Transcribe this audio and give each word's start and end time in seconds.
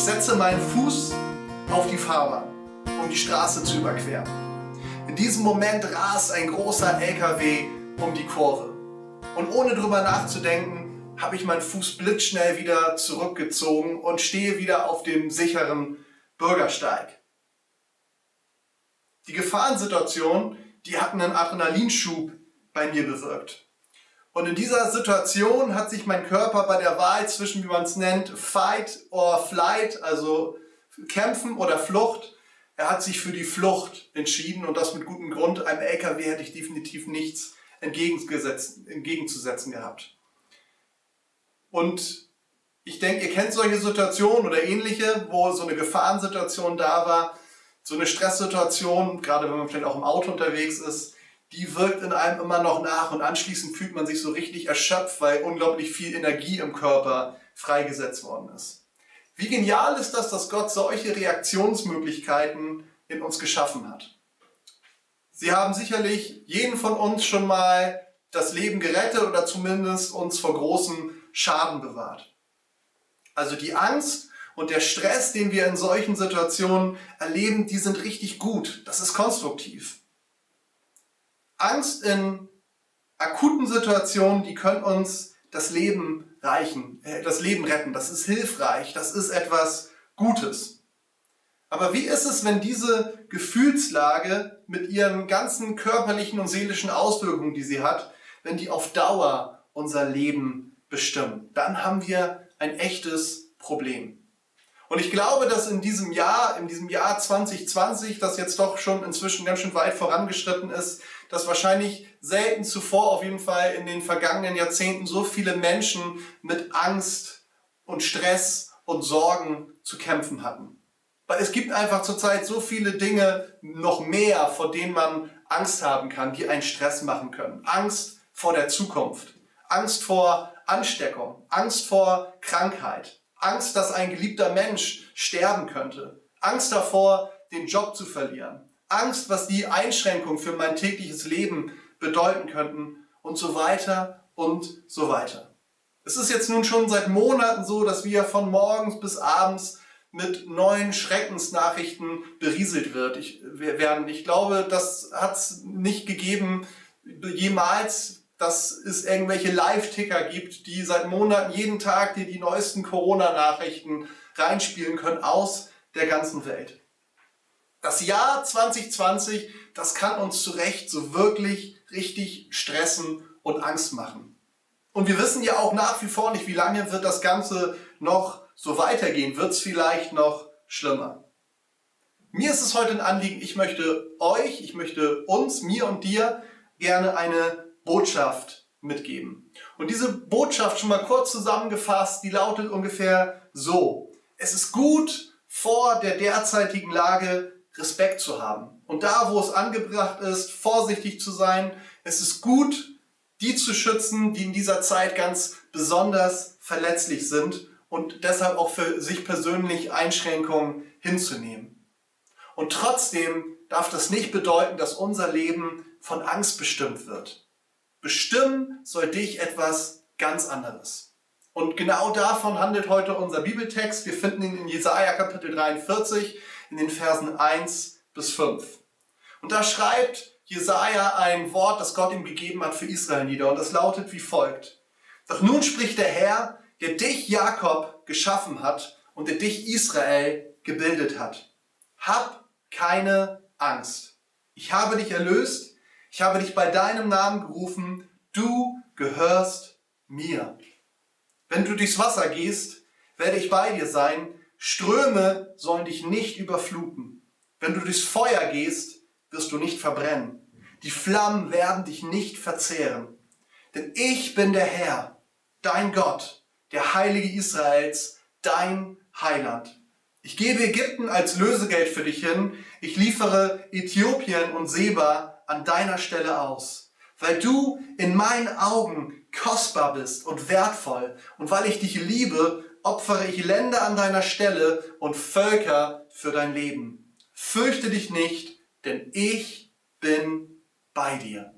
Ich 0.00 0.06
setze 0.06 0.34
meinen 0.34 0.62
Fuß 0.62 1.12
auf 1.70 1.90
die 1.90 1.98
Fahrbahn, 1.98 2.48
um 3.02 3.10
die 3.10 3.18
Straße 3.18 3.64
zu 3.64 3.80
überqueren. 3.80 4.26
In 5.06 5.14
diesem 5.14 5.42
Moment 5.42 5.84
rast 5.94 6.32
ein 6.32 6.46
großer 6.46 6.98
LKW 6.98 7.66
um 7.98 8.14
die 8.14 8.24
Kurve. 8.24 8.70
Und 9.36 9.52
ohne 9.52 9.74
drüber 9.74 10.00
nachzudenken, 10.00 11.14
habe 11.20 11.36
ich 11.36 11.44
meinen 11.44 11.60
Fuß 11.60 11.98
blitzschnell 11.98 12.56
wieder 12.56 12.96
zurückgezogen 12.96 14.00
und 14.00 14.22
stehe 14.22 14.56
wieder 14.56 14.88
auf 14.88 15.02
dem 15.02 15.28
sicheren 15.28 16.02
Bürgersteig. 16.38 17.22
Die 19.28 19.34
Gefahrensituation, 19.34 20.56
die 20.86 20.96
hat 20.96 21.12
einen 21.12 21.32
Adrenalinschub 21.32 22.32
bei 22.72 22.90
mir 22.90 23.02
bewirkt. 23.02 23.69
Und 24.32 24.46
in 24.46 24.54
dieser 24.54 24.90
Situation 24.90 25.74
hat 25.74 25.90
sich 25.90 26.06
mein 26.06 26.26
Körper 26.26 26.64
bei 26.64 26.80
der 26.80 26.96
Wahl 26.98 27.28
zwischen, 27.28 27.64
wie 27.64 27.68
man 27.68 27.82
es 27.82 27.96
nennt, 27.96 28.28
Fight 28.28 29.00
or 29.10 29.44
Flight, 29.44 30.02
also 30.02 30.56
Kämpfen 31.08 31.56
oder 31.56 31.78
Flucht, 31.78 32.34
er 32.76 32.90
hat 32.90 33.02
sich 33.02 33.20
für 33.20 33.32
die 33.32 33.44
Flucht 33.44 34.10
entschieden 34.14 34.64
und 34.64 34.74
das 34.74 34.94
mit 34.94 35.04
gutem 35.04 35.30
Grund. 35.30 35.66
Einem 35.66 35.82
LKW 35.82 36.24
hätte 36.24 36.42
ich 36.42 36.54
definitiv 36.54 37.06
nichts 37.08 37.54
entgegenzusetzen 37.80 39.72
gehabt. 39.72 40.16
Und 41.70 42.30
ich 42.84 42.98
denke, 42.98 43.26
ihr 43.26 43.34
kennt 43.34 43.52
solche 43.52 43.76
Situationen 43.76 44.46
oder 44.46 44.62
ähnliche, 44.62 45.26
wo 45.30 45.52
so 45.52 45.64
eine 45.64 45.76
Gefahrensituation 45.76 46.78
da 46.78 47.06
war, 47.06 47.38
so 47.82 47.96
eine 47.96 48.06
Stresssituation, 48.06 49.20
gerade 49.20 49.50
wenn 49.50 49.58
man 49.58 49.68
vielleicht 49.68 49.84
auch 49.84 49.96
im 49.96 50.04
Auto 50.04 50.32
unterwegs 50.32 50.78
ist, 50.78 51.14
die 51.52 51.74
wirkt 51.74 52.02
in 52.02 52.12
einem 52.12 52.40
immer 52.40 52.62
noch 52.62 52.82
nach 52.82 53.10
und 53.12 53.22
anschließend 53.22 53.76
fühlt 53.76 53.94
man 53.94 54.06
sich 54.06 54.22
so 54.22 54.30
richtig 54.30 54.68
erschöpft, 54.68 55.20
weil 55.20 55.42
unglaublich 55.42 55.92
viel 55.92 56.14
Energie 56.14 56.58
im 56.58 56.72
Körper 56.72 57.36
freigesetzt 57.54 58.22
worden 58.24 58.54
ist. 58.54 58.86
Wie 59.34 59.48
genial 59.48 59.98
ist 59.98 60.12
das, 60.12 60.30
dass 60.30 60.48
Gott 60.48 60.70
solche 60.70 61.16
Reaktionsmöglichkeiten 61.16 62.84
in 63.08 63.22
uns 63.22 63.38
geschaffen 63.38 63.88
hat. 63.88 64.18
Sie 65.32 65.52
haben 65.52 65.74
sicherlich 65.74 66.42
jeden 66.46 66.76
von 66.76 66.92
uns 66.92 67.24
schon 67.24 67.46
mal 67.46 68.06
das 68.30 68.52
Leben 68.52 68.78
gerettet 68.78 69.22
oder 69.22 69.46
zumindest 69.46 70.12
uns 70.12 70.38
vor 70.38 70.54
großen 70.54 71.10
Schaden 71.32 71.80
bewahrt. 71.80 72.32
Also 73.34 73.56
die 73.56 73.74
Angst 73.74 74.28
und 74.54 74.70
der 74.70 74.80
Stress, 74.80 75.32
den 75.32 75.50
wir 75.50 75.66
in 75.66 75.76
solchen 75.76 76.14
Situationen 76.14 76.98
erleben, 77.18 77.66
die 77.66 77.78
sind 77.78 78.04
richtig 78.04 78.38
gut. 78.38 78.82
Das 78.84 79.00
ist 79.00 79.14
konstruktiv. 79.14 79.99
Angst 81.60 82.02
in 82.02 82.48
akuten 83.18 83.66
Situationen, 83.66 84.42
die 84.42 84.54
können 84.54 84.82
uns 84.82 85.34
das 85.50 85.70
Leben 85.70 86.30
reichen, 86.42 87.02
äh, 87.04 87.22
das 87.22 87.40
Leben 87.40 87.64
retten. 87.64 87.92
Das 87.92 88.10
ist 88.10 88.24
hilfreich. 88.26 88.92
Das 88.92 89.12
ist 89.12 89.30
etwas 89.30 89.90
Gutes. 90.16 90.82
Aber 91.68 91.92
wie 91.92 92.06
ist 92.06 92.24
es, 92.24 92.44
wenn 92.44 92.60
diese 92.60 93.26
Gefühlslage 93.28 94.62
mit 94.66 94.90
ihren 94.90 95.28
ganzen 95.28 95.76
körperlichen 95.76 96.40
und 96.40 96.48
seelischen 96.48 96.90
Auswirkungen, 96.90 97.54
die 97.54 97.62
sie 97.62 97.80
hat, 97.80 98.12
wenn 98.42 98.56
die 98.56 98.70
auf 98.70 98.92
Dauer 98.92 99.64
unser 99.72 100.08
Leben 100.08 100.82
bestimmen? 100.88 101.50
Dann 101.54 101.84
haben 101.84 102.06
wir 102.06 102.48
ein 102.58 102.78
echtes 102.78 103.54
Problem. 103.58 104.16
Und 104.88 105.00
ich 105.00 105.12
glaube, 105.12 105.46
dass 105.46 105.70
in 105.70 105.80
diesem 105.80 106.10
Jahr, 106.10 106.58
in 106.58 106.66
diesem 106.66 106.88
Jahr 106.88 107.16
2020, 107.16 108.18
das 108.18 108.36
jetzt 108.36 108.58
doch 108.58 108.78
schon 108.78 109.04
inzwischen 109.04 109.46
ganz 109.46 109.60
schön 109.60 109.74
weit 109.74 109.94
vorangeschritten 109.94 110.70
ist, 110.70 111.02
dass 111.30 111.46
wahrscheinlich 111.46 112.06
selten 112.20 112.64
zuvor, 112.64 113.12
auf 113.12 113.22
jeden 113.22 113.38
Fall 113.38 113.74
in 113.74 113.86
den 113.86 114.02
vergangenen 114.02 114.56
Jahrzehnten, 114.56 115.06
so 115.06 115.24
viele 115.24 115.56
Menschen 115.56 116.24
mit 116.42 116.74
Angst 116.74 117.46
und 117.84 118.02
Stress 118.02 118.72
und 118.84 119.02
Sorgen 119.02 119.72
zu 119.82 119.96
kämpfen 119.96 120.42
hatten. 120.42 120.82
Weil 121.26 121.40
es 121.40 121.52
gibt 121.52 121.72
einfach 121.72 122.02
zurzeit 122.02 122.44
so 122.44 122.60
viele 122.60 122.92
Dinge 122.92 123.56
noch 123.62 124.00
mehr, 124.00 124.48
vor 124.48 124.72
denen 124.72 124.92
man 124.92 125.30
Angst 125.48 125.84
haben 125.84 126.08
kann, 126.08 126.32
die 126.32 126.48
einen 126.48 126.62
Stress 126.62 127.02
machen 127.02 127.30
können. 127.30 127.62
Angst 127.64 128.18
vor 128.32 128.52
der 128.52 128.68
Zukunft, 128.68 129.34
Angst 129.68 130.02
vor 130.02 130.52
Ansteckung, 130.66 131.46
Angst 131.48 131.86
vor 131.86 132.34
Krankheit, 132.40 133.20
Angst, 133.36 133.76
dass 133.76 133.92
ein 133.92 134.10
geliebter 134.10 134.52
Mensch 134.52 135.10
sterben 135.14 135.66
könnte, 135.66 136.20
Angst 136.40 136.72
davor, 136.72 137.32
den 137.52 137.66
Job 137.66 137.96
zu 137.96 138.04
verlieren, 138.04 138.69
Angst, 138.90 139.28
was 139.30 139.46
die 139.48 139.66
Einschränkungen 139.66 140.38
für 140.38 140.52
mein 140.52 140.76
tägliches 140.76 141.24
Leben 141.24 141.72
bedeuten 141.98 142.48
könnten 142.50 143.06
und 143.22 143.38
so 143.38 143.54
weiter 143.54 144.28
und 144.34 144.82
so 144.88 145.08
weiter. 145.08 145.54
Es 146.04 146.16
ist 146.16 146.30
jetzt 146.30 146.50
nun 146.50 146.64
schon 146.64 146.88
seit 146.88 147.08
Monaten 147.08 147.64
so, 147.64 147.84
dass 147.84 148.04
wir 148.04 148.24
von 148.24 148.50
morgens 148.50 149.00
bis 149.00 149.16
abends 149.16 149.80
mit 150.12 150.48
neuen 150.48 150.92
Schreckensnachrichten 150.92 152.24
berieselt 152.40 152.94
wird. 152.94 153.16
Ich, 153.16 153.42
werden. 153.44 154.08
ich 154.08 154.24
glaube, 154.24 154.66
das 154.68 155.10
hat 155.14 155.36
es 155.36 155.62
nicht 155.64 156.06
gegeben 156.06 156.66
jemals, 157.04 158.24
dass 158.38 158.72
es 158.72 159.04
irgendwelche 159.04 159.52
Live-Ticker 159.52 160.24
gibt, 160.24 160.66
die 160.66 160.82
seit 160.82 161.08
Monaten 161.08 161.52
jeden 161.52 161.78
Tag 161.78 162.14
dir 162.14 162.24
die 162.24 162.38
neuesten 162.38 162.82
Corona-Nachrichten 162.82 164.08
reinspielen 164.34 164.96
können 164.96 165.22
aus 165.22 165.68
der 165.94 166.06
ganzen 166.06 166.44
Welt. 166.46 166.79
Das 167.80 168.04
Jahr 168.04 168.44
2020, 168.44 169.48
das 169.74 169.94
kann 169.94 170.20
uns 170.20 170.42
zu 170.42 170.50
Recht 170.50 170.90
so 170.90 171.14
wirklich 171.14 171.78
richtig 171.90 172.48
stressen 172.50 173.26
und 173.42 173.62
Angst 173.62 173.94
machen. 173.94 174.38
Und 174.92 175.08
wir 175.08 175.18
wissen 175.18 175.42
ja 175.42 175.58
auch 175.58 175.72
nach 175.72 176.02
wie 176.02 176.08
vor 176.08 176.32
nicht, 176.32 176.46
wie 176.46 176.54
lange 176.54 176.92
wird 176.92 177.04
das 177.04 177.20
Ganze 177.20 177.76
noch 178.00 178.42
so 178.54 178.76
weitergehen. 178.76 179.36
Wird 179.36 179.52
es 179.52 179.60
vielleicht 179.60 180.12
noch 180.12 180.50
schlimmer? 180.66 181.24
Mir 182.32 182.50
ist 182.50 182.60
es 182.60 182.74
heute 182.74 182.92
ein 182.92 183.00
Anliegen, 183.00 183.40
ich 183.40 183.56
möchte 183.56 184.10
euch, 184.20 184.60
ich 184.60 184.74
möchte 184.74 185.24
uns, 185.26 185.62
mir 185.62 185.86
und 185.86 186.04
dir 186.04 186.42
gerne 186.78 187.16
eine 187.16 187.72
Botschaft 187.84 188.68
mitgeben. 188.80 189.52
Und 189.78 189.90
diese 189.90 190.12
Botschaft 190.12 190.78
schon 190.78 190.90
mal 190.90 191.04
kurz 191.04 191.32
zusammengefasst, 191.32 192.22
die 192.22 192.30
lautet 192.30 192.70
ungefähr 192.70 193.50
so. 193.52 194.12
Es 194.36 194.54
ist 194.54 194.70
gut, 194.70 195.34
vor 195.48 195.98
der 196.00 196.18
derzeitigen 196.18 196.92
Lage 196.92 197.59
Respekt 197.80 198.20
zu 198.20 198.42
haben. 198.42 198.80
Und 198.86 199.02
da, 199.02 199.32
wo 199.32 199.40
es 199.40 199.52
angebracht 199.52 200.20
ist, 200.20 200.50
vorsichtig 200.50 201.20
zu 201.20 201.30
sein. 201.30 201.72
Es 202.04 202.20
ist 202.20 202.40
gut, 202.40 202.90
die 203.40 203.56
zu 203.56 203.74
schützen, 203.74 204.34
die 204.34 204.44
in 204.44 204.52
dieser 204.52 204.82
Zeit 204.82 205.16
ganz 205.16 205.56
besonders 205.72 206.58
verletzlich 206.60 207.28
sind 207.28 207.66
und 207.88 208.22
deshalb 208.24 208.58
auch 208.58 208.70
für 208.70 209.00
sich 209.00 209.24
persönlich 209.24 209.92
Einschränkungen 209.92 210.84
hinzunehmen. 211.00 211.86
Und 212.54 212.72
trotzdem 212.72 213.44
darf 213.68 213.90
das 213.90 214.10
nicht 214.10 214.32
bedeuten, 214.32 214.76
dass 214.76 214.94
unser 214.94 215.32
Leben 215.32 215.84
von 216.00 216.22
Angst 216.22 216.58
bestimmt 216.58 217.06
wird. 217.06 217.48
Bestimmen 218.00 218.80
soll 218.84 219.10
dich 219.10 219.40
etwas 219.40 220.04
ganz 220.18 220.48
anderes. 220.48 221.14
Und 221.52 221.76
genau 221.76 222.10
davon 222.12 222.58
handelt 222.58 222.88
heute 222.88 223.16
unser 223.16 223.40
Bibeltext. 223.40 224.06
Wir 224.06 224.12
finden 224.12 224.42
ihn 224.42 224.56
in 224.58 224.68
Jesaja 224.68 225.12
Kapitel 225.14 225.50
43 225.50 226.38
in 226.70 226.76
den 226.76 226.90
Versen 226.90 227.36
1 227.36 228.00
bis 228.14 228.32
5. 228.32 228.64
Und 229.42 229.52
da 229.52 229.62
schreibt 229.62 230.40
Jesaja 230.44 231.16
ein 231.16 231.52
Wort, 231.52 231.80
das 231.80 231.94
Gott 231.94 232.12
ihm 232.12 232.24
gegeben 232.24 232.64
hat 232.64 232.74
für 232.74 232.86
Israel 232.86 233.24
nieder. 233.24 233.50
Und 233.50 233.56
das 233.56 233.72
lautet 233.72 234.12
wie 234.12 234.18
folgt. 234.18 234.80
Doch 235.28 235.42
nun 235.42 235.62
spricht 235.62 235.98
der 235.98 236.08
Herr, 236.08 236.58
der 236.80 236.94
dich, 236.94 237.28
Jakob, 237.28 238.06
geschaffen 238.06 238.62
hat 238.62 238.98
und 239.14 239.28
der 239.28 239.36
dich, 239.36 239.68
Israel, 239.68 240.56
gebildet 240.64 241.18
hat. 241.18 241.54
Hab 241.98 242.48
keine 242.70 243.42
Angst. 243.58 244.18
Ich 244.54 244.72
habe 244.72 244.96
dich 244.96 245.10
erlöst. 245.10 245.74
Ich 246.10 246.22
habe 246.22 246.40
dich 246.40 246.54
bei 246.54 246.70
deinem 246.70 247.08
Namen 247.08 247.46
gerufen. 247.46 248.08
Du 248.32 248.76
gehörst 248.96 249.78
mir. 250.08 250.58
Wenn 251.48 251.64
du 251.64 251.76
durchs 251.76 251.98
Wasser 251.98 252.28
gehst, 252.28 252.82
werde 253.16 253.36
ich 253.36 253.50
bei 253.50 253.72
dir 253.72 253.86
sein 253.86 254.34
Ströme 254.62 255.54
sollen 255.56 255.86
dich 255.86 256.04
nicht 256.04 256.38
überfluten. 256.38 257.26
Wenn 257.60 257.72
du 257.72 257.80
durchs 257.80 258.02
Feuer 258.02 258.50
gehst, 258.52 259.00
wirst 259.30 259.52
du 259.52 259.56
nicht 259.56 259.80
verbrennen. 259.80 260.38
Die 260.82 260.90
Flammen 260.90 261.50
werden 261.50 261.86
dich 261.86 262.02
nicht 262.02 262.36
verzehren. 262.36 263.08
Denn 263.74 263.94
ich 263.94 264.34
bin 264.34 264.52
der 264.52 264.66
Herr, 264.66 265.22
dein 265.62 265.94
Gott, 265.94 266.44
der 266.72 266.92
Heilige 266.92 267.34
Israels, 267.38 268.18
dein 268.42 268.98
Heiland. 269.18 269.80
Ich 270.20 270.36
gebe 270.36 270.62
Ägypten 270.62 271.08
als 271.08 271.38
Lösegeld 271.38 271.88
für 271.88 272.04
dich 272.04 272.22
hin. 272.22 272.52
Ich 272.82 272.96
liefere 272.96 273.66
Äthiopien 273.72 274.52
und 274.52 274.66
Seba 274.66 275.42
an 275.46 275.64
deiner 275.64 275.96
Stelle 275.96 276.38
aus. 276.38 276.92
Weil 277.18 277.38
du 277.38 277.80
in 277.96 278.14
meinen 278.14 278.48
Augen 278.48 279.26
kostbar 279.34 279.94
bist 279.94 280.26
und 280.26 280.50
wertvoll 280.50 281.16
und 281.38 281.50
weil 281.50 281.66
ich 281.66 281.80
dich 281.80 281.94
liebe 281.94 282.69
opfere 282.82 283.26
ich 283.26 283.44
Länder 283.44 283.82
an 283.82 283.96
deiner 283.96 284.22
Stelle 284.22 284.84
und 284.98 285.14
Völker 285.14 286.06
für 286.10 286.32
dein 286.32 286.54
Leben. 286.54 287.16
Fürchte 287.32 287.90
dich 287.90 288.10
nicht, 288.10 288.58
denn 288.84 289.10
ich 289.12 289.74
bin 290.00 290.64
bei 290.94 291.16
dir. 291.16 291.54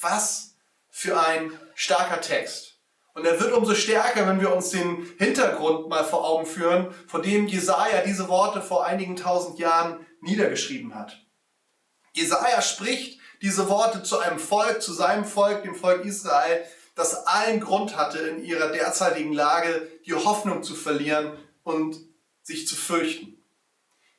Was 0.00 0.56
für 0.90 1.20
ein 1.20 1.52
starker 1.74 2.20
Text. 2.20 2.74
Und 3.14 3.24
er 3.24 3.40
wird 3.40 3.52
umso 3.52 3.74
stärker, 3.74 4.26
wenn 4.26 4.40
wir 4.40 4.54
uns 4.54 4.70
den 4.70 5.08
Hintergrund 5.18 5.88
mal 5.88 6.04
vor 6.04 6.28
Augen 6.28 6.46
führen, 6.46 6.92
vor 7.06 7.22
dem 7.22 7.46
Jesaja 7.46 8.02
diese 8.02 8.28
Worte 8.28 8.60
vor 8.60 8.84
einigen 8.84 9.16
tausend 9.16 9.58
Jahren 9.58 10.04
niedergeschrieben 10.20 10.94
hat. 10.94 11.24
Jesaja 12.12 12.60
spricht 12.60 13.20
diese 13.40 13.68
Worte 13.68 14.02
zu 14.02 14.18
einem 14.18 14.38
Volk, 14.38 14.82
zu 14.82 14.92
seinem 14.92 15.24
Volk, 15.24 15.62
dem 15.62 15.74
Volk 15.74 16.04
Israel, 16.04 16.64
das 16.94 17.26
allen 17.26 17.60
Grund 17.60 17.96
hatte, 17.96 18.18
in 18.18 18.44
ihrer 18.44 18.70
derzeitigen 18.70 19.32
Lage 19.32 19.88
die 20.06 20.14
Hoffnung 20.14 20.62
zu 20.62 20.74
verlieren 20.74 21.36
und 21.62 21.98
sich 22.42 22.68
zu 22.68 22.76
fürchten. 22.76 23.42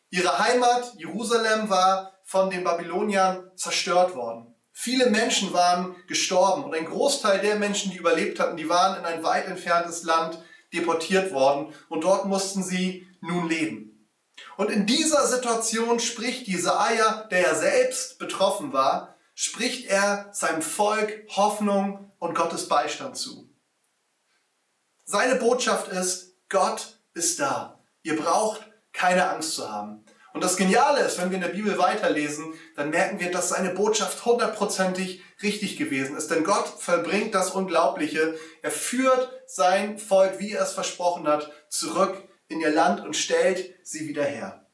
Ihre 0.10 0.39
Heimat, 0.39 0.94
Jerusalem, 0.98 1.69
war 1.69 2.13
von 2.24 2.50
den 2.50 2.63
Babyloniern 2.63 3.51
zerstört 3.56 4.16
worden. 4.16 4.54
Viele 4.72 5.10
Menschen 5.10 5.54
waren 5.54 5.95
gestorben 6.07 6.63
und 6.66 6.74
ein 6.74 6.86
Großteil 6.86 7.39
der 7.39 7.56
Menschen, 7.56 7.92
die 7.92 7.98
überlebt 7.98 8.39
hatten, 8.39 8.57
die 8.57 8.68
waren 8.68 9.00
in 9.00 9.06
ein 9.06 9.24
weit 9.24 9.48
entferntes 9.48 10.04
Land 10.04 10.38
deportiert 10.74 11.31
worden 11.31 11.74
und 11.88 12.04
dort 12.04 12.25
mussten 12.25 12.62
sie 12.62 13.07
nun 13.21 13.48
leben. 13.48 14.10
Und 14.57 14.69
in 14.69 14.86
dieser 14.86 15.25
Situation 15.28 16.00
spricht 16.00 16.48
Jesaja, 16.48 17.28
der 17.31 17.42
ja 17.42 17.56
selbst 17.56 18.19
betroffen 18.19 18.74
war, 18.74 19.15
spricht 19.36 19.88
er 19.88 20.30
seinem 20.34 20.64
Volk 20.64 21.28
Hoffnung 21.36 22.12
und 22.20 22.34
Gottes 22.34 22.68
Beistand 22.68 23.18
zu. 23.18 23.48
Seine 25.04 25.36
Botschaft 25.36 25.90
ist, 25.90 26.38
Gott 26.50 27.00
ist 27.14 27.40
da. 27.40 27.84
Ihr 28.02 28.20
braucht 28.20 28.68
keine 28.92 29.30
Angst 29.30 29.54
zu 29.54 29.70
haben. 29.70 30.04
Und 30.34 30.44
das 30.44 30.58
Geniale 30.58 31.02
ist, 31.02 31.18
wenn 31.18 31.30
wir 31.30 31.36
in 31.36 31.44
der 31.44 31.50
Bibel 31.50 31.78
weiterlesen, 31.78 32.54
dann 32.76 32.90
merken 32.90 33.20
wir, 33.20 33.32
dass 33.32 33.50
seine 33.50 33.70
Botschaft 33.70 34.26
hundertprozentig 34.26 35.22
richtig 35.42 35.78
gewesen 35.78 36.18
ist. 36.18 36.30
Denn 36.31 36.44
Gott 36.44 36.68
vollbringt 36.68 37.36
das 37.36 37.52
Unglaubliche. 37.52 38.38
Er 38.62 38.72
führt 38.72 39.30
sein 39.48 39.98
Volk, 39.98 40.40
wie 40.40 40.52
er 40.54 40.64
es 40.64 40.74
versprochen 40.74 41.28
hat, 41.28 41.52
zurück 41.70 42.28
in 42.48 42.60
ihr 42.60 42.72
Land 42.72 43.02
und 43.02 43.16
stellt 43.16 43.76
sie 43.84 44.08
wieder 44.08 44.26
her. 44.26 44.65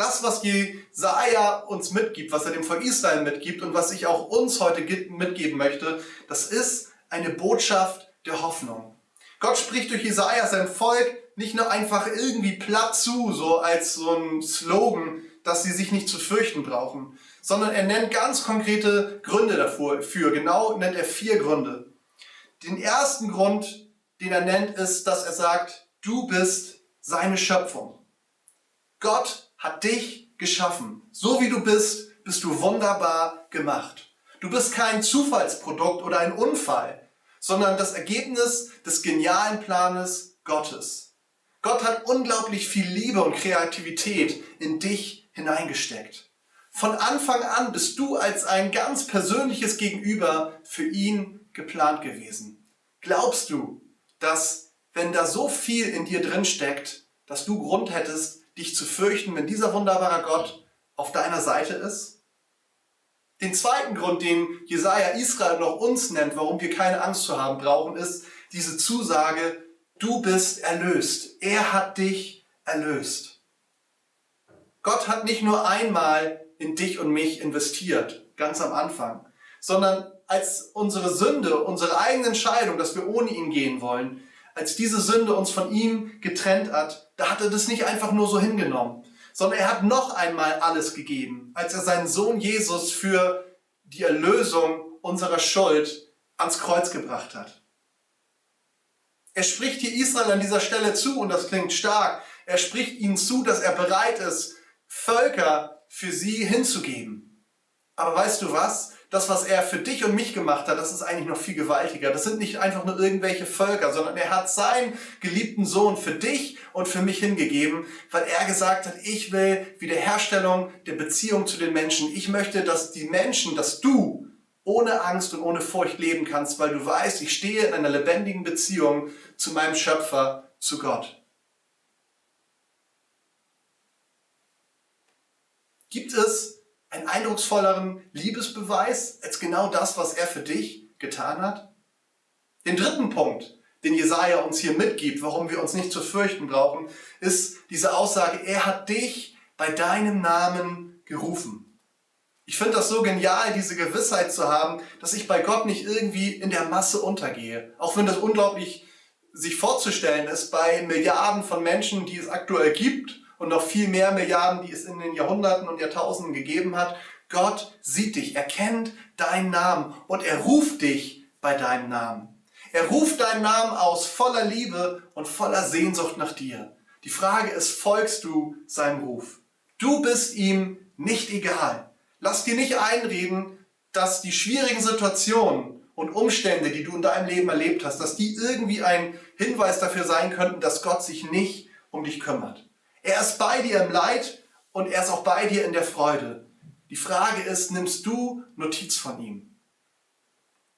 Das, 0.00 0.22
was 0.22 0.42
Jesaja 0.42 1.56
uns 1.56 1.90
mitgibt, 1.90 2.32
was 2.32 2.46
er 2.46 2.52
dem 2.52 2.64
Volk 2.64 2.82
Israel 2.82 3.20
mitgibt 3.20 3.60
und 3.60 3.74
was 3.74 3.92
ich 3.92 4.06
auch 4.06 4.28
uns 4.28 4.58
heute 4.58 4.80
mitgeben 5.10 5.58
möchte, 5.58 6.02
das 6.26 6.46
ist 6.46 6.88
eine 7.10 7.28
Botschaft 7.28 8.08
der 8.24 8.40
Hoffnung. 8.40 8.96
Gott 9.40 9.58
spricht 9.58 9.90
durch 9.90 10.02
Jesaja 10.02 10.46
sein 10.46 10.68
Volk 10.68 11.18
nicht 11.36 11.54
nur 11.54 11.70
einfach 11.70 12.06
irgendwie 12.06 12.56
platt 12.56 12.96
zu, 12.96 13.34
so 13.34 13.58
als 13.58 13.92
so 13.92 14.16
ein 14.16 14.40
Slogan, 14.40 15.20
dass 15.44 15.64
sie 15.64 15.72
sich 15.72 15.92
nicht 15.92 16.08
zu 16.08 16.18
fürchten 16.18 16.62
brauchen, 16.62 17.18
sondern 17.42 17.74
er 17.74 17.82
nennt 17.82 18.10
ganz 18.10 18.44
konkrete 18.44 19.20
Gründe 19.22 19.58
dafür. 19.58 20.00
Für. 20.00 20.32
Genau 20.32 20.78
nennt 20.78 20.96
er 20.96 21.04
vier 21.04 21.38
Gründe. 21.38 21.92
Den 22.62 22.80
ersten 22.80 23.30
Grund, 23.30 23.90
den 24.22 24.32
er 24.32 24.46
nennt, 24.46 24.78
ist, 24.78 25.06
dass 25.06 25.26
er 25.26 25.32
sagt, 25.32 25.88
du 26.00 26.26
bist 26.26 26.76
seine 27.02 27.36
Schöpfung. 27.36 27.98
Gott 28.98 29.49
hat 29.60 29.84
dich 29.84 30.36
geschaffen. 30.38 31.02
So 31.12 31.40
wie 31.40 31.50
du 31.50 31.62
bist, 31.62 32.24
bist 32.24 32.42
du 32.42 32.60
wunderbar 32.60 33.46
gemacht. 33.50 34.08
Du 34.40 34.50
bist 34.50 34.72
kein 34.72 35.02
Zufallsprodukt 35.02 36.02
oder 36.02 36.18
ein 36.18 36.32
Unfall, 36.32 37.08
sondern 37.38 37.76
das 37.76 37.92
Ergebnis 37.92 38.70
des 38.84 39.02
genialen 39.02 39.60
Planes 39.60 40.38
Gottes. 40.44 41.14
Gott 41.60 41.84
hat 41.84 42.06
unglaublich 42.06 42.66
viel 42.68 42.86
Liebe 42.86 43.22
und 43.22 43.36
Kreativität 43.36 44.42
in 44.58 44.80
dich 44.80 45.30
hineingesteckt. 45.32 46.30
Von 46.72 46.92
Anfang 46.92 47.42
an 47.42 47.72
bist 47.72 47.98
du 47.98 48.16
als 48.16 48.44
ein 48.44 48.70
ganz 48.70 49.06
persönliches 49.06 49.76
Gegenüber 49.76 50.58
für 50.64 50.88
ihn 50.88 51.50
geplant 51.52 52.00
gewesen. 52.00 52.72
Glaubst 53.02 53.50
du, 53.50 53.82
dass 54.20 54.72
wenn 54.94 55.12
da 55.12 55.26
so 55.26 55.48
viel 55.48 55.86
in 55.88 56.06
dir 56.06 56.22
drin 56.22 56.46
steckt, 56.46 57.08
dass 57.26 57.44
du 57.44 57.58
Grund 57.58 57.92
hättest, 57.92 58.39
dich 58.56 58.76
zu 58.76 58.84
fürchten, 58.84 59.34
wenn 59.34 59.46
dieser 59.46 59.72
wunderbare 59.72 60.22
Gott 60.22 60.66
auf 60.96 61.12
deiner 61.12 61.40
Seite 61.40 61.74
ist? 61.74 62.24
Den 63.40 63.54
zweiten 63.54 63.94
Grund, 63.94 64.22
den 64.22 64.46
Jesaja 64.66 65.08
Israel 65.08 65.58
noch 65.58 65.76
uns 65.76 66.10
nennt, 66.10 66.36
warum 66.36 66.60
wir 66.60 66.74
keine 66.74 67.02
Angst 67.02 67.22
zu 67.22 67.40
haben 67.40 67.58
brauchen, 67.58 67.96
ist 67.96 68.26
diese 68.52 68.76
Zusage, 68.76 69.64
Du 70.00 70.22
bist 70.22 70.60
erlöst. 70.60 71.42
Er 71.42 71.74
hat 71.74 71.98
dich 71.98 72.46
erlöst. 72.64 73.42
Gott 74.82 75.08
hat 75.08 75.26
nicht 75.26 75.42
nur 75.42 75.68
einmal 75.68 76.46
in 76.56 76.74
dich 76.74 76.98
und 76.98 77.10
mich 77.10 77.42
investiert, 77.42 78.34
ganz 78.38 78.62
am 78.62 78.72
Anfang, 78.72 79.26
sondern 79.60 80.10
als 80.26 80.70
unsere 80.72 81.14
Sünde, 81.14 81.64
unsere 81.64 82.00
eigene 82.00 82.28
Entscheidung, 82.28 82.78
dass 82.78 82.96
wir 82.96 83.08
ohne 83.08 83.28
ihn 83.28 83.50
gehen 83.50 83.82
wollen, 83.82 84.26
als 84.60 84.76
diese 84.76 85.00
Sünde 85.00 85.34
uns 85.34 85.50
von 85.50 85.72
ihm 85.72 86.20
getrennt 86.20 86.70
hat, 86.70 87.12
da 87.16 87.30
hat 87.30 87.40
er 87.40 87.48
das 87.48 87.66
nicht 87.66 87.84
einfach 87.84 88.12
nur 88.12 88.28
so 88.28 88.38
hingenommen, 88.38 89.04
sondern 89.32 89.58
er 89.58 89.70
hat 89.70 89.84
noch 89.84 90.14
einmal 90.14 90.60
alles 90.60 90.92
gegeben, 90.92 91.50
als 91.54 91.72
er 91.72 91.80
seinen 91.80 92.06
Sohn 92.06 92.40
Jesus 92.40 92.92
für 92.92 93.58
die 93.84 94.02
Erlösung 94.02 94.82
unserer 95.00 95.38
Schuld 95.38 96.12
ans 96.36 96.58
Kreuz 96.58 96.90
gebracht 96.90 97.34
hat. 97.34 97.62
Er 99.32 99.44
spricht 99.44 99.80
hier 99.80 99.94
Israel 99.94 100.32
an 100.32 100.40
dieser 100.40 100.60
Stelle 100.60 100.92
zu 100.92 101.18
und 101.18 101.30
das 101.30 101.48
klingt 101.48 101.72
stark. 101.72 102.22
Er 102.44 102.58
spricht 102.58 102.98
ihnen 102.98 103.16
zu, 103.16 103.42
dass 103.42 103.60
er 103.60 103.72
bereit 103.72 104.18
ist, 104.18 104.56
Völker 104.86 105.86
für 105.88 106.12
sie 106.12 106.44
hinzugeben. 106.44 107.46
Aber 107.96 108.14
weißt 108.14 108.42
du 108.42 108.52
was? 108.52 108.92
Das, 109.10 109.28
was 109.28 109.44
er 109.44 109.62
für 109.62 109.78
dich 109.78 110.04
und 110.04 110.14
mich 110.14 110.34
gemacht 110.34 110.68
hat, 110.68 110.78
das 110.78 110.92
ist 110.92 111.02
eigentlich 111.02 111.26
noch 111.26 111.36
viel 111.36 111.56
gewaltiger. 111.56 112.12
Das 112.12 112.22
sind 112.22 112.38
nicht 112.38 112.58
einfach 112.58 112.84
nur 112.84 112.98
irgendwelche 112.98 113.44
Völker, 113.44 113.92
sondern 113.92 114.16
er 114.16 114.30
hat 114.30 114.48
seinen 114.48 114.96
geliebten 115.20 115.66
Sohn 115.66 115.96
für 115.96 116.12
dich 116.12 116.58
und 116.72 116.86
für 116.86 117.02
mich 117.02 117.18
hingegeben, 117.18 117.84
weil 118.12 118.22
er 118.22 118.46
gesagt 118.46 118.86
hat, 118.86 118.94
ich 119.02 119.32
will 119.32 119.66
Wiederherstellung 119.80 120.72
der 120.86 120.92
Beziehung 120.92 121.48
zu 121.48 121.56
den 121.56 121.72
Menschen. 121.72 122.08
Ich 122.14 122.28
möchte, 122.28 122.62
dass 122.62 122.92
die 122.92 123.08
Menschen, 123.08 123.56
dass 123.56 123.80
du 123.80 124.28
ohne 124.62 125.02
Angst 125.02 125.34
und 125.34 125.42
ohne 125.42 125.60
Furcht 125.60 125.98
leben 125.98 126.24
kannst, 126.24 126.60
weil 126.60 126.70
du 126.70 126.86
weißt, 126.86 127.20
ich 127.22 127.32
stehe 127.32 127.66
in 127.66 127.74
einer 127.74 127.88
lebendigen 127.88 128.44
Beziehung 128.44 129.10
zu 129.36 129.50
meinem 129.50 129.74
Schöpfer, 129.74 130.52
zu 130.60 130.78
Gott. 130.78 131.20
Gibt 135.88 136.12
es 136.12 136.59
einen 136.90 137.06
eindrucksvolleren 137.06 138.02
Liebesbeweis 138.12 139.22
als 139.22 139.40
genau 139.40 139.68
das, 139.68 139.96
was 139.96 140.14
er 140.14 140.26
für 140.26 140.40
dich 140.40 140.90
getan 140.98 141.40
hat? 141.40 141.74
Den 142.66 142.76
dritten 142.76 143.10
Punkt, 143.10 143.58
den 143.84 143.94
Jesaja 143.94 144.40
uns 144.40 144.58
hier 144.58 144.72
mitgibt, 144.72 145.22
warum 145.22 145.50
wir 145.50 145.62
uns 145.62 145.72
nicht 145.72 145.92
zu 145.92 146.02
fürchten 146.02 146.48
brauchen, 146.48 146.88
ist 147.20 147.58
diese 147.70 147.96
Aussage, 147.96 148.44
er 148.44 148.66
hat 148.66 148.88
dich 148.88 149.38
bei 149.56 149.70
deinem 149.70 150.20
Namen 150.20 151.02
gerufen. 151.06 151.80
Ich 152.44 152.58
finde 152.58 152.72
das 152.72 152.88
so 152.88 153.02
genial, 153.02 153.52
diese 153.54 153.76
Gewissheit 153.76 154.32
zu 154.32 154.48
haben, 154.48 154.82
dass 155.00 155.12
ich 155.12 155.28
bei 155.28 155.40
Gott 155.40 155.66
nicht 155.66 155.84
irgendwie 155.84 156.34
in 156.34 156.50
der 156.50 156.64
Masse 156.64 157.00
untergehe. 157.00 157.72
Auch 157.78 157.96
wenn 157.96 158.06
das 158.06 158.16
unglaublich 158.16 158.84
sich 159.32 159.54
vorzustellen 159.56 160.26
ist 160.26 160.50
bei 160.50 160.82
Milliarden 160.82 161.44
von 161.44 161.62
Menschen, 161.62 162.06
die 162.06 162.18
es 162.18 162.28
aktuell 162.28 162.72
gibt 162.72 163.19
und 163.40 163.48
noch 163.48 163.62
viel 163.62 163.88
mehr 163.88 164.12
Milliarden, 164.12 164.66
die 164.66 164.72
es 164.72 164.84
in 164.84 164.98
den 164.98 165.14
Jahrhunderten 165.14 165.66
und 165.66 165.80
Jahrtausenden 165.80 166.34
gegeben 166.34 166.76
hat. 166.76 166.94
Gott 167.30 167.72
sieht 167.80 168.16
dich, 168.16 168.36
er 168.36 168.42
kennt 168.42 168.92
deinen 169.16 169.50
Namen 169.50 169.94
und 170.08 170.22
er 170.22 170.40
ruft 170.40 170.82
dich 170.82 171.24
bei 171.40 171.54
deinem 171.54 171.88
Namen. 171.88 172.44
Er 172.72 172.88
ruft 172.88 173.18
deinen 173.18 173.42
Namen 173.42 173.76
aus 173.78 174.06
voller 174.06 174.44
Liebe 174.44 175.02
und 175.14 175.26
voller 175.26 175.62
Sehnsucht 175.62 176.18
nach 176.18 176.34
dir. 176.34 176.76
Die 177.02 177.08
Frage 177.08 177.48
ist, 177.48 177.70
folgst 177.70 178.24
du 178.24 178.56
seinem 178.66 179.04
Ruf? 179.04 179.40
Du 179.78 180.02
bist 180.02 180.34
ihm 180.34 180.76
nicht 180.98 181.30
egal. 181.30 181.90
Lass 182.18 182.44
dir 182.44 182.56
nicht 182.56 182.76
einreden, 182.76 183.64
dass 183.92 184.20
die 184.20 184.32
schwierigen 184.32 184.82
Situationen 184.82 185.82
und 185.94 186.10
Umstände, 186.10 186.68
die 186.70 186.84
du 186.84 186.94
in 186.94 187.00
deinem 187.00 187.26
Leben 187.26 187.48
erlebt 187.48 187.86
hast, 187.86 188.00
dass 188.00 188.16
die 188.16 188.34
irgendwie 188.34 188.82
ein 188.82 189.18
Hinweis 189.38 189.80
dafür 189.80 190.04
sein 190.04 190.30
könnten, 190.30 190.60
dass 190.60 190.82
Gott 190.82 191.02
sich 191.02 191.30
nicht 191.30 191.70
um 191.90 192.04
dich 192.04 192.20
kümmert. 192.20 192.69
Er 193.02 193.20
ist 193.20 193.38
bei 193.38 193.62
dir 193.62 193.82
im 193.82 193.92
Leid 193.92 194.42
und 194.72 194.90
er 194.90 195.02
ist 195.02 195.10
auch 195.10 195.24
bei 195.24 195.46
dir 195.46 195.64
in 195.64 195.72
der 195.72 195.82
Freude. 195.82 196.50
Die 196.90 196.96
Frage 196.96 197.42
ist, 197.42 197.70
nimmst 197.70 198.04
du 198.06 198.42
Notiz 198.56 198.96
von 198.96 199.20
ihm? 199.20 199.50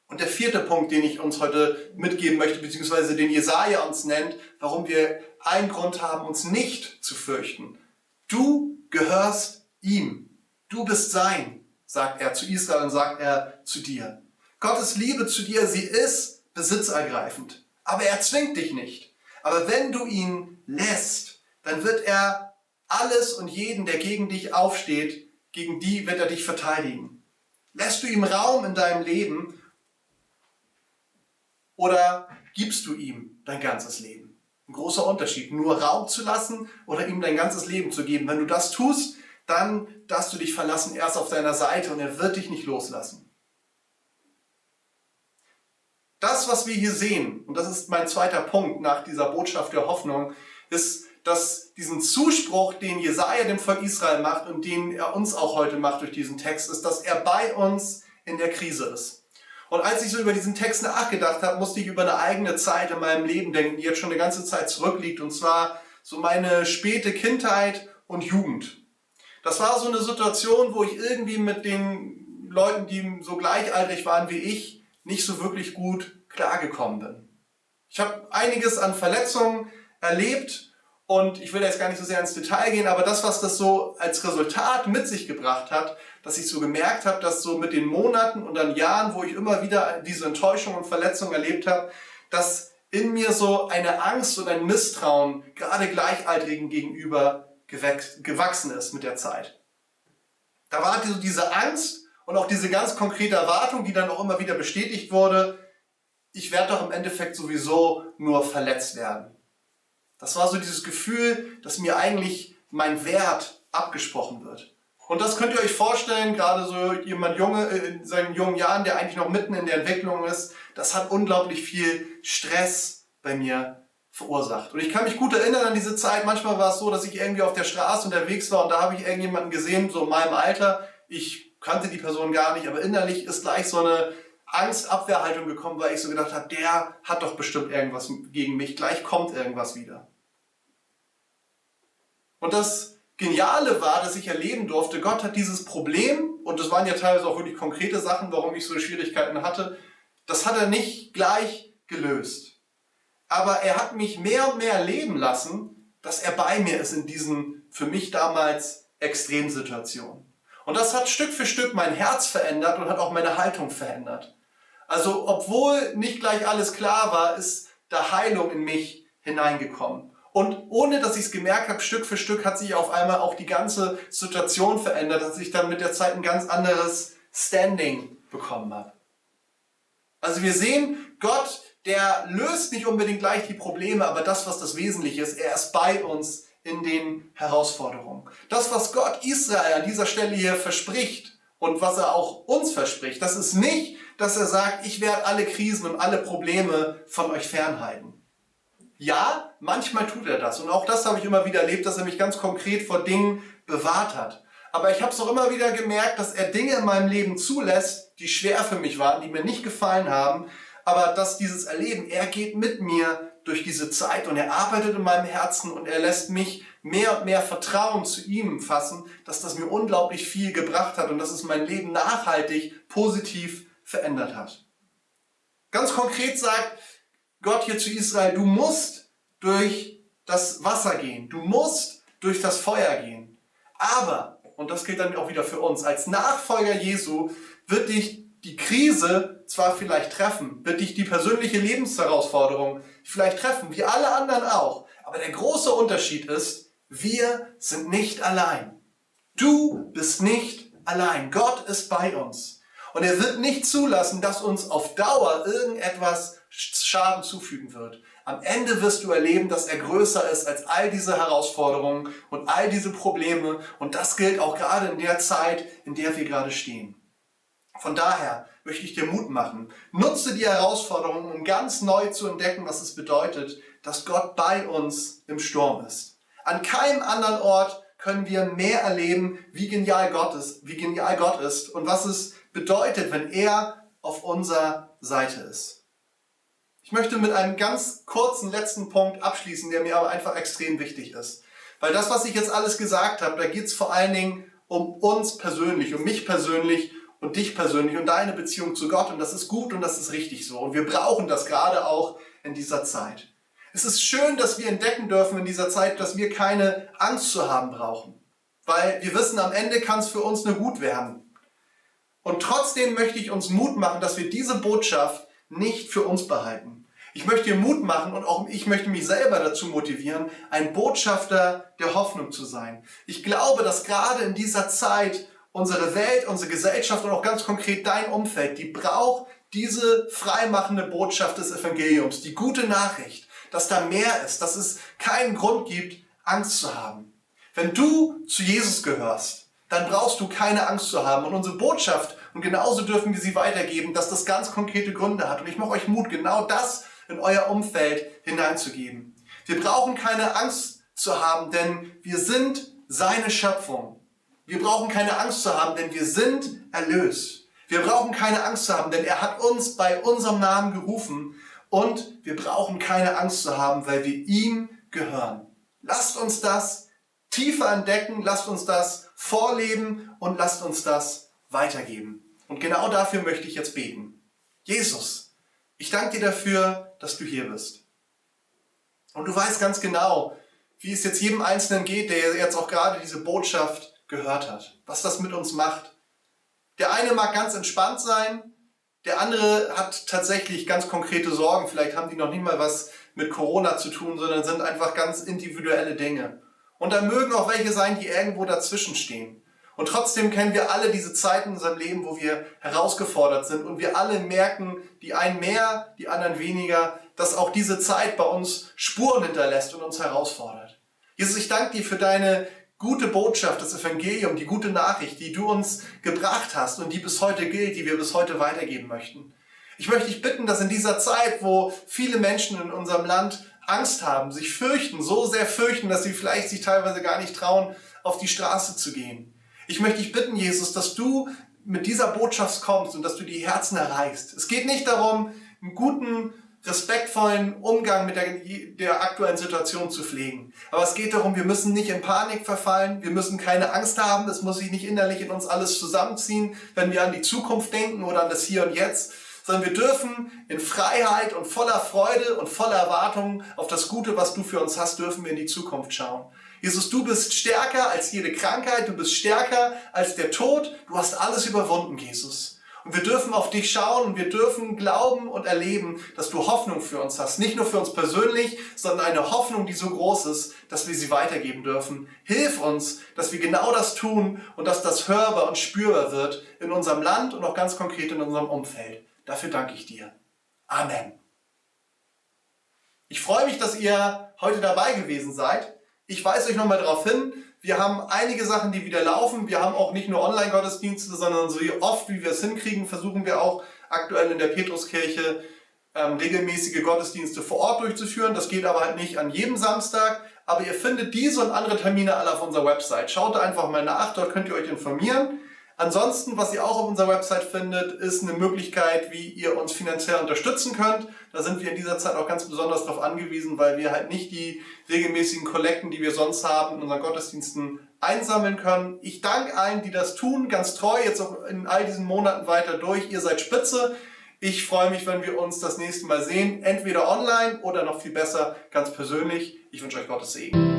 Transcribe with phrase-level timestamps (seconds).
[0.07, 4.37] Und der vierte Punkt, den ich uns heute mitgeben möchte, beziehungsweise den Jesaja uns nennt,
[4.61, 7.79] warum wir einen Grund haben, uns nicht zu fürchten.
[8.29, 10.39] Du gehörst ihm.
[10.69, 14.23] Du bist sein, sagt er zu Israel und sagt er zu dir.
[14.61, 17.65] Gottes Liebe zu dir, sie ist besitzergreifend.
[17.83, 19.17] Aber er zwingt dich nicht.
[19.43, 21.32] Aber wenn du ihn lässt,
[21.63, 22.55] dann wird er
[22.89, 27.25] alles und jeden, der gegen dich aufsteht, gegen die wird er dich verteidigen.
[27.75, 29.63] Lässt du ihm Raum in deinem Leben,
[31.83, 34.41] oder gibst du ihm dein ganzes Leben?
[34.69, 35.53] Ein großer Unterschied.
[35.53, 38.29] Nur Raum zu lassen oder ihm dein ganzes Leben zu geben.
[38.29, 39.17] Wenn du das tust,
[39.47, 43.29] dann darfst du dich verlassen erst auf deiner Seite und er wird dich nicht loslassen.
[46.21, 49.89] Das, was wir hier sehen, und das ist mein zweiter Punkt nach dieser Botschaft der
[49.89, 50.35] Hoffnung,
[50.71, 55.57] ist, dass diesen Zuspruch, den Jesaja dem Volk Israel macht und den er uns auch
[55.57, 59.25] heute macht durch diesen Text, ist, dass er bei uns in der Krise ist.
[59.71, 62.91] Und als ich so über diesen Text nachgedacht habe, musste ich über eine eigene Zeit
[62.91, 66.67] in meinem Leben denken, die jetzt schon eine ganze Zeit zurückliegt, und zwar so meine
[66.67, 68.79] späte Kindheit und Jugend.
[69.43, 74.29] Das war so eine Situation, wo ich irgendwie mit den Leuten, die so gleichaltrig waren
[74.29, 77.29] wie ich, nicht so wirklich gut klargekommen bin.
[77.89, 80.72] Ich habe einiges an Verletzungen erlebt
[81.07, 83.57] und ich will jetzt gar nicht so sehr ins Detail gehen, aber das, was das
[83.57, 87.73] so als Resultat mit sich gebracht hat, dass ich so gemerkt habe, dass so mit
[87.73, 91.91] den Monaten und dann Jahren, wo ich immer wieder diese Enttäuschung und Verletzung erlebt habe,
[92.31, 99.03] dass in mir so eine Angst und ein Misstrauen gerade Gleichaltrigen gegenüber gewachsen ist mit
[99.03, 99.61] der Zeit.
[100.69, 104.55] Da war diese Angst und auch diese ganz konkrete Erwartung, die dann auch immer wieder
[104.55, 105.59] bestätigt wurde,
[106.33, 109.37] ich werde doch im Endeffekt sowieso nur verletzt werden.
[110.23, 114.73] Das war so dieses Gefühl, dass mir eigentlich mein Wert abgesprochen wird.
[115.09, 118.85] Und das könnt ihr euch vorstellen, gerade so jemand junge, äh, in seinen jungen Jahren,
[118.85, 123.89] der eigentlich noch mitten in der Entwicklung ist, das hat unglaublich viel Stress bei mir
[124.13, 124.73] verursacht.
[124.73, 126.25] Und ich kann mich gut erinnern an diese Zeit.
[126.25, 128.95] Manchmal war es so, dass ich irgendwie auf der Straße unterwegs war und da habe
[128.95, 130.89] ich irgendjemanden gesehen, so in meinem Alter.
[131.09, 134.13] Ich kannte die Person gar nicht, aber innerlich ist gleich so eine
[134.47, 138.77] Angstabwehrhaltung gekommen, weil ich so gedacht habe, der hat doch bestimmt irgendwas gegen mich.
[138.77, 140.12] Gleich kommt irgendwas wieder.
[142.43, 146.89] Und das Geniale war, dass ich erleben durfte, Gott hat dieses Problem, und das waren
[146.89, 149.79] ja teilweise auch wirklich konkrete Sachen, warum ich so Schwierigkeiten hatte,
[150.27, 152.59] das hat er nicht gleich gelöst.
[153.29, 157.07] Aber er hat mich mehr und mehr erleben lassen, dass er bei mir ist in
[157.07, 160.35] diesen für mich damals Extremsituationen.
[160.67, 164.37] Und das hat Stück für Stück mein Herz verändert und hat auch meine Haltung verändert.
[164.89, 170.12] Also obwohl nicht gleich alles klar war, ist da Heilung in mich hineingekommen.
[170.33, 173.35] Und ohne dass ich es gemerkt habe, Stück für Stück hat sich auf einmal auch
[173.35, 178.73] die ganze Situation verändert, dass ich dann mit der Zeit ein ganz anderes Standing bekommen
[178.73, 178.93] habe.
[180.23, 184.77] Also wir sehen, Gott, der löst nicht unbedingt gleich die Probleme, aber das, was das
[184.77, 188.29] Wesentliche ist, er ist bei uns in den Herausforderungen.
[188.49, 193.21] Das, was Gott Israel an dieser Stelle hier verspricht und was er auch uns verspricht,
[193.21, 197.47] das ist nicht, dass er sagt, ich werde alle Krisen und alle Probleme von euch
[197.47, 198.22] fernhalten.
[199.03, 200.61] Ja, manchmal tut er das.
[200.61, 203.43] Und auch das habe ich immer wieder erlebt, dass er mich ganz konkret vor Dingen
[203.67, 204.45] bewahrt hat.
[204.71, 208.13] Aber ich habe es auch immer wieder gemerkt, dass er Dinge in meinem Leben zulässt,
[208.21, 210.49] die schwer für mich waren, die mir nicht gefallen haben.
[210.85, 215.03] Aber dass dieses Erleben, er geht mit mir durch diese Zeit und er arbeitet in
[215.03, 219.59] meinem Herzen und er lässt mich mehr und mehr Vertrauen zu ihm fassen, dass das
[219.59, 224.65] mir unglaublich viel gebracht hat und dass es mein Leben nachhaltig positiv verändert hat.
[225.73, 226.79] Ganz konkret sagt
[227.43, 232.97] Gott hier zu Israel, du musst durch das Wasser gehen, du musst durch das Feuer
[233.03, 233.39] gehen.
[233.75, 237.31] Aber, und das gilt dann auch wieder für uns, als Nachfolger Jesu
[237.67, 243.85] wird dich die Krise zwar vielleicht treffen, wird dich die persönliche Lebensherausforderung vielleicht treffen, wie
[243.85, 244.87] alle anderen auch.
[245.05, 248.81] Aber der große Unterschied ist, wir sind nicht allein.
[249.37, 251.31] Du bist nicht allein.
[251.31, 252.61] Gott ist bei uns.
[252.95, 258.03] Und er wird nicht zulassen, dass uns auf Dauer irgendetwas Schaden zufügen wird.
[258.27, 262.69] Am Ende wirst du erleben, dass er größer ist als all diese Herausforderungen und all
[262.69, 263.61] diese Probleme.
[263.79, 266.95] Und das gilt auch gerade in der Zeit, in der wir gerade stehen.
[267.81, 269.73] Von daher möchte ich dir Mut machen.
[269.93, 275.25] Nutze die Herausforderungen, um ganz neu zu entdecken, was es bedeutet, dass Gott bei uns
[275.27, 276.19] im Sturm ist.
[276.45, 281.41] An keinem anderen Ort können wir mehr erleben, wie genial Gott ist, wie genial Gott
[281.41, 285.82] ist und was es bedeutet, wenn er auf unserer Seite ist.
[286.93, 291.13] Ich möchte mit einem ganz kurzen letzten Punkt abschließen, der mir aber einfach extrem wichtig
[291.13, 291.43] ist.
[291.81, 294.93] Weil das, was ich jetzt alles gesagt habe, da geht es vor allen Dingen um
[294.97, 299.11] uns persönlich, um mich persönlich und dich persönlich und deine Beziehung zu Gott.
[299.11, 300.59] Und das ist gut und das ist richtig so.
[300.59, 303.27] Und wir brauchen das gerade auch in dieser Zeit.
[303.73, 307.51] Es ist schön, dass wir entdecken dürfen in dieser Zeit, dass wir keine Angst zu
[307.51, 308.23] haben brauchen.
[308.67, 311.35] Weil wir wissen, am Ende kann es für uns nur gut werden.
[312.21, 316.82] Und trotzdem möchte ich uns Mut machen, dass wir diese Botschaft nicht für uns behalten.
[317.15, 321.73] Ich möchte dir Mut machen und auch ich möchte mich selber dazu motivieren, ein Botschafter
[321.79, 322.85] der Hoffnung zu sein.
[323.07, 327.87] Ich glaube, dass gerade in dieser Zeit unsere Welt, unsere Gesellschaft und auch ganz konkret
[327.87, 334.25] dein Umfeld, die braucht diese freimachende Botschaft des Evangeliums, die gute Nachricht, dass da mehr
[334.25, 337.13] ist, dass es keinen Grund gibt, Angst zu haben.
[337.55, 341.27] Wenn du zu Jesus gehörst, dann brauchst du keine Angst zu haben.
[341.27, 345.43] Und unsere Botschaft, und genauso dürfen wir sie weitergeben, dass das ganz konkrete Gründe hat.
[345.43, 349.15] Und ich mache euch Mut, genau das in euer Umfeld hineinzugeben.
[349.47, 354.01] Wir brauchen keine Angst zu haben, denn wir sind seine Schöpfung.
[354.47, 357.49] Wir brauchen keine Angst zu haben, denn wir sind erlöst.
[357.69, 361.35] Wir brauchen keine Angst zu haben, denn er hat uns bei unserem Namen gerufen
[361.71, 365.47] und wir brauchen keine Angst zu haben, weil wir ihm gehören.
[365.81, 366.89] Lasst uns das
[367.31, 372.37] tiefer entdecken, lasst uns das vorleben und lasst uns das weitergeben.
[372.47, 374.23] Und genau dafür möchte ich jetzt beten.
[374.65, 375.35] Jesus,
[375.79, 377.81] ich danke dir dafür, dass du hier bist.
[379.13, 380.37] Und du weißt ganz genau,
[380.79, 385.03] wie es jetzt jedem Einzelnen geht, der jetzt auch gerade diese Botschaft gehört hat, was
[385.03, 385.95] das mit uns macht.
[386.79, 388.55] Der eine mag ganz entspannt sein,
[389.05, 391.69] der andere hat tatsächlich ganz konkrete Sorgen.
[391.69, 395.23] Vielleicht haben die noch nicht mal was mit Corona zu tun, sondern sind einfach ganz
[395.23, 396.41] individuelle Dinge.
[396.79, 399.42] Und da mögen auch welche sein, die irgendwo dazwischen stehen.
[399.77, 403.79] Und trotzdem kennen wir alle diese Zeiten in unserem Leben, wo wir herausgefordert sind und
[403.79, 408.73] wir alle merken, die einen mehr, die anderen weniger, dass auch diese Zeit bei uns
[408.77, 410.79] Spuren hinterlässt und uns herausfordert.
[411.17, 412.47] Jesus, ich danke dir für deine
[412.79, 417.21] gute Botschaft, das Evangelium, die gute Nachricht, die du uns gebracht hast und die bis
[417.21, 419.33] heute gilt, die wir bis heute weitergeben möchten.
[419.79, 424.03] Ich möchte dich bitten, dass in dieser Zeit, wo viele Menschen in unserem Land Angst
[424.03, 428.19] haben, sich fürchten, so sehr fürchten, dass sie vielleicht sich teilweise gar nicht trauen, auf
[428.19, 429.33] die Straße zu gehen.
[429.67, 431.29] Ich möchte dich bitten, Jesus, dass du
[431.65, 434.35] mit dieser Botschaft kommst und dass du die Herzen erreichst.
[434.35, 436.33] Es geht nicht darum, einen guten
[436.65, 438.35] respektvollen Umgang mit der,
[438.79, 440.53] der aktuellen Situation zu pflegen.
[440.71, 444.29] Aber es geht darum, wir müssen nicht in Panik verfallen, wir müssen keine Angst haben,
[444.29, 448.05] es muss sich nicht innerlich in uns alles zusammenziehen, wenn wir an die Zukunft denken
[448.05, 449.13] oder an das Hier und Jetzt,
[449.45, 454.35] sondern wir dürfen in Freiheit und voller Freude und voller Erwartung auf das Gute, was
[454.35, 456.27] du für uns hast, dürfen wir in die Zukunft schauen.
[456.63, 461.15] Jesus, du bist stärker als jede Krankheit, du bist stärker als der Tod, du hast
[461.15, 462.61] alles überwunden, Jesus.
[462.85, 466.81] Und wir dürfen auf dich schauen und wir dürfen glauben und erleben, dass du Hoffnung
[466.81, 467.41] für uns hast.
[467.41, 471.11] Nicht nur für uns persönlich, sondern eine Hoffnung, die so groß ist, dass wir sie
[471.11, 472.09] weitergeben dürfen.
[472.23, 476.71] Hilf uns, dass wir genau das tun und dass das hörbar und spürbar wird in
[476.71, 479.05] unserem Land und auch ganz konkret in unserem Umfeld.
[479.25, 480.13] Dafür danke ich dir.
[480.69, 481.19] Amen.
[483.09, 485.77] Ich freue mich, dass ihr heute dabei gewesen seid.
[486.13, 489.49] Ich weise euch nochmal darauf hin, wir haben einige Sachen, die wieder laufen.
[489.49, 493.41] Wir haben auch nicht nur Online-Gottesdienste, sondern so oft, wie wir es hinkriegen, versuchen wir
[493.41, 495.43] auch aktuell in der Petruskirche
[495.95, 498.35] ähm, regelmäßige Gottesdienste vor Ort durchzuführen.
[498.35, 500.21] Das geht aber halt nicht an jedem Samstag.
[500.45, 503.11] Aber ihr findet diese und andere Termine alle auf unserer Website.
[503.11, 505.41] Schaut da einfach mal nach, dort könnt ihr euch informieren.
[505.77, 510.21] Ansonsten, was ihr auch auf unserer Website findet, ist eine Möglichkeit, wie ihr uns finanziell
[510.21, 511.09] unterstützen könnt.
[511.33, 514.31] Da sind wir in dieser Zeit auch ganz besonders darauf angewiesen, weil wir halt nicht
[514.31, 518.99] die regelmäßigen Kollekten, die wir sonst haben, in unseren Gottesdiensten einsammeln können.
[519.03, 522.79] Ich danke allen, die das tun, ganz treu, jetzt auch in all diesen Monaten weiter
[522.79, 523.11] durch.
[523.11, 523.97] Ihr seid spitze.
[524.41, 528.11] Ich freue mich, wenn wir uns das nächste Mal sehen, entweder online oder noch viel
[528.11, 529.57] besser ganz persönlich.
[529.71, 530.72] Ich wünsche euch Gottes Segen.